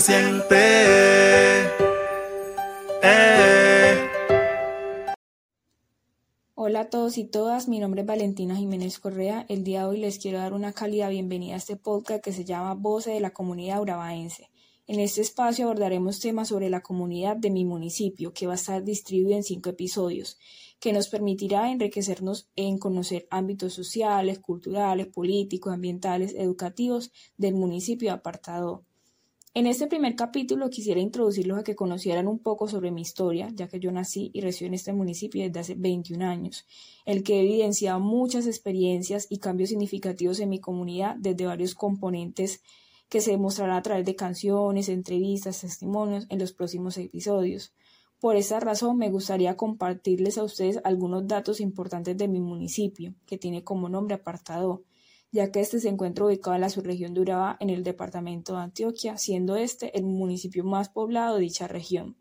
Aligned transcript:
siente. 0.00 0.56
Hola 6.54 6.80
a 6.80 6.88
todos 6.88 7.18
y 7.18 7.24
todas, 7.24 7.68
mi 7.68 7.78
nombre 7.78 8.00
es 8.00 8.06
Valentina 8.06 8.56
Jiménez 8.56 8.98
Correa. 8.98 9.44
El 9.50 9.62
día 9.62 9.80
de 9.80 9.86
hoy 9.88 9.98
les 9.98 10.18
quiero 10.18 10.38
dar 10.38 10.54
una 10.54 10.72
cálida 10.72 11.10
bienvenida 11.10 11.54
a 11.54 11.56
este 11.58 11.76
podcast 11.76 12.24
que 12.24 12.32
se 12.32 12.46
llama 12.46 12.72
Voce 12.74 13.10
de 13.10 13.20
la 13.20 13.34
Comunidad 13.34 13.82
Urabaense. 13.82 14.50
En 14.86 14.98
este 14.98 15.20
espacio 15.20 15.66
abordaremos 15.66 16.20
temas 16.20 16.48
sobre 16.48 16.70
la 16.70 16.80
comunidad 16.80 17.36
de 17.36 17.50
mi 17.50 17.66
municipio, 17.66 18.32
que 18.32 18.46
va 18.46 18.54
a 18.54 18.56
estar 18.56 18.82
distribuido 18.82 19.36
en 19.36 19.44
cinco 19.44 19.68
episodios, 19.68 20.38
que 20.78 20.94
nos 20.94 21.08
permitirá 21.08 21.70
enriquecernos 21.70 22.48
en 22.56 22.78
conocer 22.78 23.26
ámbitos 23.30 23.74
sociales, 23.74 24.38
culturales, 24.38 25.08
políticos, 25.08 25.74
ambientales, 25.74 26.34
educativos 26.34 27.12
del 27.36 27.54
municipio 27.54 28.10
apartado 28.10 28.86
en 29.52 29.66
este 29.66 29.88
primer 29.88 30.14
capítulo 30.14 30.70
quisiera 30.70 31.00
introducirlos 31.00 31.58
a 31.58 31.64
que 31.64 31.74
conocieran 31.74 32.28
un 32.28 32.38
poco 32.38 32.68
sobre 32.68 32.92
mi 32.92 33.02
historia, 33.02 33.48
ya 33.52 33.66
que 33.66 33.80
yo 33.80 33.90
nací 33.90 34.30
y 34.32 34.40
resido 34.42 34.68
en 34.68 34.74
este 34.74 34.92
municipio 34.92 35.42
desde 35.42 35.60
hace 35.60 35.74
21 35.74 36.24
años, 36.24 36.66
el 37.04 37.24
que 37.24 37.38
he 37.38 37.42
evidenciado 37.42 37.98
muchas 37.98 38.46
experiencias 38.46 39.26
y 39.28 39.38
cambios 39.38 39.70
significativos 39.70 40.38
en 40.38 40.50
mi 40.50 40.60
comunidad 40.60 41.16
desde 41.18 41.46
varios 41.46 41.74
componentes 41.74 42.62
que 43.08 43.20
se 43.20 43.32
demostrarán 43.32 43.76
a 43.76 43.82
través 43.82 44.06
de 44.06 44.14
canciones, 44.14 44.88
entrevistas, 44.88 45.62
testimonios 45.62 46.26
en 46.30 46.38
los 46.38 46.52
próximos 46.52 46.96
episodios. 46.96 47.72
Por 48.20 48.36
esa 48.36 48.60
razón 48.60 48.98
me 48.98 49.10
gustaría 49.10 49.56
compartirles 49.56 50.38
a 50.38 50.44
ustedes 50.44 50.78
algunos 50.84 51.26
datos 51.26 51.60
importantes 51.60 52.16
de 52.16 52.28
mi 52.28 52.38
municipio, 52.38 53.14
que 53.26 53.36
tiene 53.36 53.64
como 53.64 53.88
nombre 53.88 54.14
Apartado, 54.14 54.84
ya 55.32 55.50
que 55.50 55.60
este 55.60 55.80
se 55.80 55.88
encuentra 55.88 56.24
ubicado 56.24 56.54
en 56.54 56.60
la 56.62 56.70
subregión 56.70 57.14
de 57.14 57.20
Urabá, 57.20 57.56
en 57.60 57.70
el 57.70 57.84
departamento 57.84 58.54
de 58.54 58.62
Antioquia, 58.62 59.16
siendo 59.16 59.56
este 59.56 59.96
el 59.96 60.04
municipio 60.04 60.64
más 60.64 60.88
poblado 60.88 61.36
de 61.36 61.42
dicha 61.42 61.68
región. 61.68 62.16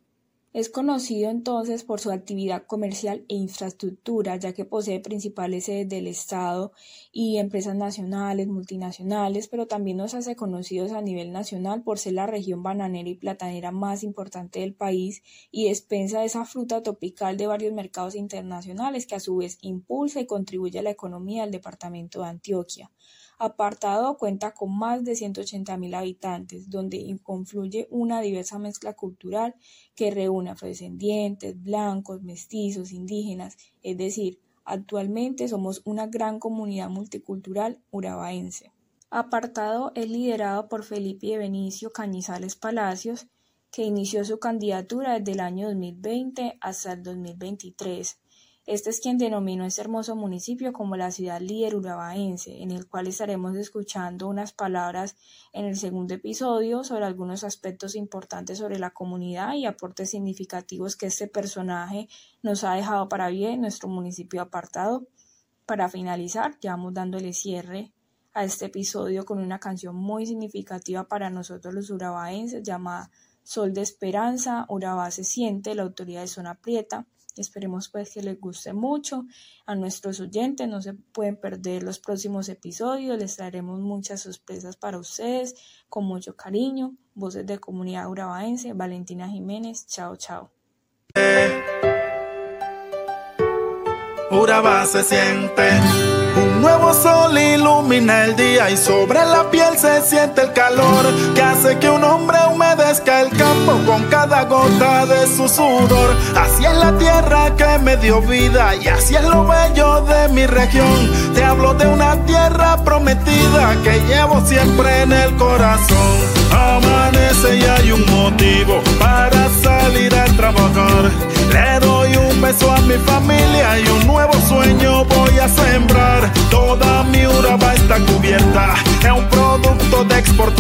Es 0.51 0.71
conocido 0.71 1.29
entonces 1.29 1.83
por 1.83 1.99
su 1.99 2.09
actividad 2.09 2.65
comercial 2.65 3.23
e 3.29 3.35
infraestructura, 3.35 4.35
ya 4.37 4.51
que 4.51 4.65
posee 4.65 4.99
principales 4.99 5.65
sedes 5.65 5.87
del 5.87 6.07
Estado 6.07 6.71
y 7.11 7.37
empresas 7.37 7.75
nacionales, 7.75 8.47
multinacionales, 8.47 9.47
pero 9.47 9.67
también 9.67 9.97
nos 9.97 10.15
hace 10.15 10.35
conocidos 10.35 10.91
a 10.91 11.03
nivel 11.03 11.31
nacional 11.31 11.83
por 11.83 11.99
ser 11.99 12.13
la 12.13 12.25
región 12.25 12.63
bananera 12.63 13.09
y 13.09 13.13
platanera 13.13 13.69
más 13.69 14.01
importante 14.01 14.61
del 14.61 14.73
país 14.73 15.21
y 15.51 15.69
despensa 15.69 16.21
de 16.21 16.25
esa 16.25 16.45
fruta 16.45 16.81
tropical 16.81 17.37
de 17.37 17.45
varios 17.45 17.73
mercados 17.73 18.15
internacionales 18.15 19.05
que 19.05 19.13
a 19.13 19.19
su 19.19 19.37
vez 19.37 19.59
impulsa 19.61 20.19
y 20.19 20.25
contribuye 20.25 20.79
a 20.79 20.83
la 20.83 20.89
economía 20.89 21.43
del 21.43 21.51
departamento 21.51 22.23
de 22.23 22.29
Antioquia. 22.29 22.89
Apartado 23.41 24.17
cuenta 24.17 24.53
con 24.53 24.77
más 24.77 25.05
de 25.05 25.13
180.000 25.13 25.95
habitantes, 25.95 26.69
donde 26.69 27.17
confluye 27.23 27.87
una 27.89 28.19
diversa 28.19 28.59
mezcla 28.59 28.95
cultural 28.95 29.55
que 29.95 30.11
reúne 30.11 30.38
afrodescendientes, 30.47 31.61
blancos, 31.61 32.21
mestizos, 32.21 32.91
indígenas, 32.91 33.57
es 33.83 33.97
decir, 33.97 34.39
actualmente 34.63 35.47
somos 35.47 35.81
una 35.85 36.07
gran 36.07 36.39
comunidad 36.39 36.89
multicultural 36.89 37.81
urabaense. 37.91 38.71
Apartado 39.09 39.91
es 39.95 40.09
liderado 40.09 40.69
por 40.69 40.83
Felipe 40.83 41.27
de 41.27 41.39
Benicio 41.39 41.91
Cañizales 41.91 42.55
Palacios, 42.55 43.27
que 43.71 43.83
inició 43.83 44.23
su 44.23 44.39
candidatura 44.39 45.19
desde 45.19 45.33
el 45.33 45.39
año 45.39 45.67
2020 45.67 46.57
hasta 46.61 46.93
el 46.93 47.03
2023 47.03 48.19
este 48.69 48.91
es 48.91 48.99
quien 48.99 49.17
denominó 49.17 49.65
este 49.65 49.81
hermoso 49.81 50.15
municipio 50.15 50.73
como 50.73 50.95
la 50.95 51.09
ciudad 51.09 51.41
líder 51.41 51.75
urabaense, 51.75 52.61
en 52.61 52.69
el 52.69 52.87
cual 52.87 53.07
estaremos 53.07 53.55
escuchando 53.55 54.27
unas 54.27 54.53
palabras 54.53 55.15
en 55.53 55.65
el 55.65 55.75
segundo 55.75 56.13
episodio 56.13 56.83
sobre 56.83 57.05
algunos 57.05 57.43
aspectos 57.43 57.95
importantes 57.95 58.59
sobre 58.59 58.77
la 58.77 58.91
comunidad 58.91 59.55
y 59.55 59.65
aportes 59.65 60.11
significativos 60.11 60.95
que 60.95 61.07
este 61.07 61.25
personaje 61.25 62.09
nos 62.43 62.63
ha 62.63 62.75
dejado 62.75 63.09
para 63.09 63.29
bien 63.29 63.61
nuestro 63.61 63.89
municipio 63.89 64.39
apartado. 64.39 65.07
Para 65.65 65.89
finalizar, 65.89 66.55
ya 66.61 66.73
vamos 66.73 66.93
dándole 66.93 67.33
cierre 67.33 67.91
a 68.35 68.43
este 68.43 68.65
episodio 68.65 69.25
con 69.25 69.39
una 69.39 69.59
canción 69.59 69.95
muy 69.95 70.27
significativa 70.27 71.07
para 71.07 71.31
nosotros 71.31 71.73
los 71.73 71.89
urabaenses 71.89 72.61
llamada 72.61 73.09
Sol 73.49 73.73
de 73.73 73.81
Esperanza, 73.81 74.67
Urabá 74.69 75.09
se 75.09 75.23
siente, 75.23 75.73
la 75.73 75.81
autoridad 75.81 76.21
de 76.21 76.27
Zona 76.27 76.53
Prieta. 76.53 77.07
Esperemos 77.35 77.89
pues 77.89 78.13
que 78.13 78.21
les 78.21 78.39
guste 78.39 78.73
mucho. 78.73 79.25
A 79.65 79.73
nuestros 79.73 80.19
oyentes 80.19 80.67
no 80.67 80.83
se 80.83 80.93
pueden 80.93 81.35
perder 81.35 81.81
los 81.81 81.97
próximos 81.97 82.47
episodios. 82.47 83.17
Les 83.17 83.37
traeremos 83.37 83.79
muchas 83.79 84.21
sorpresas 84.21 84.77
para 84.77 84.99
ustedes 84.99 85.55
con 85.89 86.05
mucho 86.05 86.35
cariño. 86.35 86.95
Voces 87.15 87.43
de 87.47 87.57
Comunidad 87.57 88.07
Urabaense, 88.07 88.73
Valentina 88.73 89.27
Jiménez. 89.27 89.87
Chao, 89.87 90.15
chao. 90.15 90.51
Urabá 94.29 94.85
se 94.85 95.01
siente. 95.01 96.08
Un 96.35 96.61
nuevo 96.61 96.93
sol 96.93 97.37
ilumina 97.37 98.25
el 98.25 98.35
día 98.35 98.69
y 98.69 98.77
sobre 98.77 99.19
la 99.25 99.49
piel 99.49 99.77
se 99.77 100.01
siente 100.01 100.41
el 100.41 100.53
calor 100.53 101.05
que 101.33 101.41
hace 101.41 101.77
que 101.79 101.89
un 101.89 102.03
hombre 102.03 102.37
humedezca 102.51 103.21
el 103.21 103.29
campo 103.29 103.79
con 103.85 104.03
cada 104.09 104.45
gota 104.45 105.05
de 105.05 105.27
su 105.27 105.47
sudor. 105.47 106.15
Así 106.35 106.65
es 106.65 106.75
la 106.75 106.97
tierra 106.97 107.55
que 107.55 107.79
me 107.79 107.97
dio 107.97 108.21
vida 108.21 108.75
y 108.75 108.87
así 108.87 109.15
es 109.15 109.23
lo 109.23 109.45
bello 109.45 110.01
de 110.01 110.29
mi 110.29 110.45
región. 110.45 111.11
Te 111.33 111.43
hablo 111.43 111.73
de 111.73 111.87
una 111.87 112.15
tierra 112.25 112.77
prometida 112.83 113.75
que 113.83 113.99
llevo 114.07 114.45
siempre 114.45 115.01
en 115.01 115.11
el 115.11 115.35
corazón. 115.35 116.19
Amanece 116.51 117.57
y 117.57 117.63
hay 117.63 117.91
un 117.91 118.05
motivo 118.05 118.81
para 118.99 119.49
salir 119.61 120.13
a 120.15 120.25
trabajar. 120.25 121.11
Le 121.51 121.79
doy 121.79 122.15
un 122.15 122.41
beso 122.41 122.71
a 122.71 122.77
mi 122.81 122.95
familia 123.05 123.48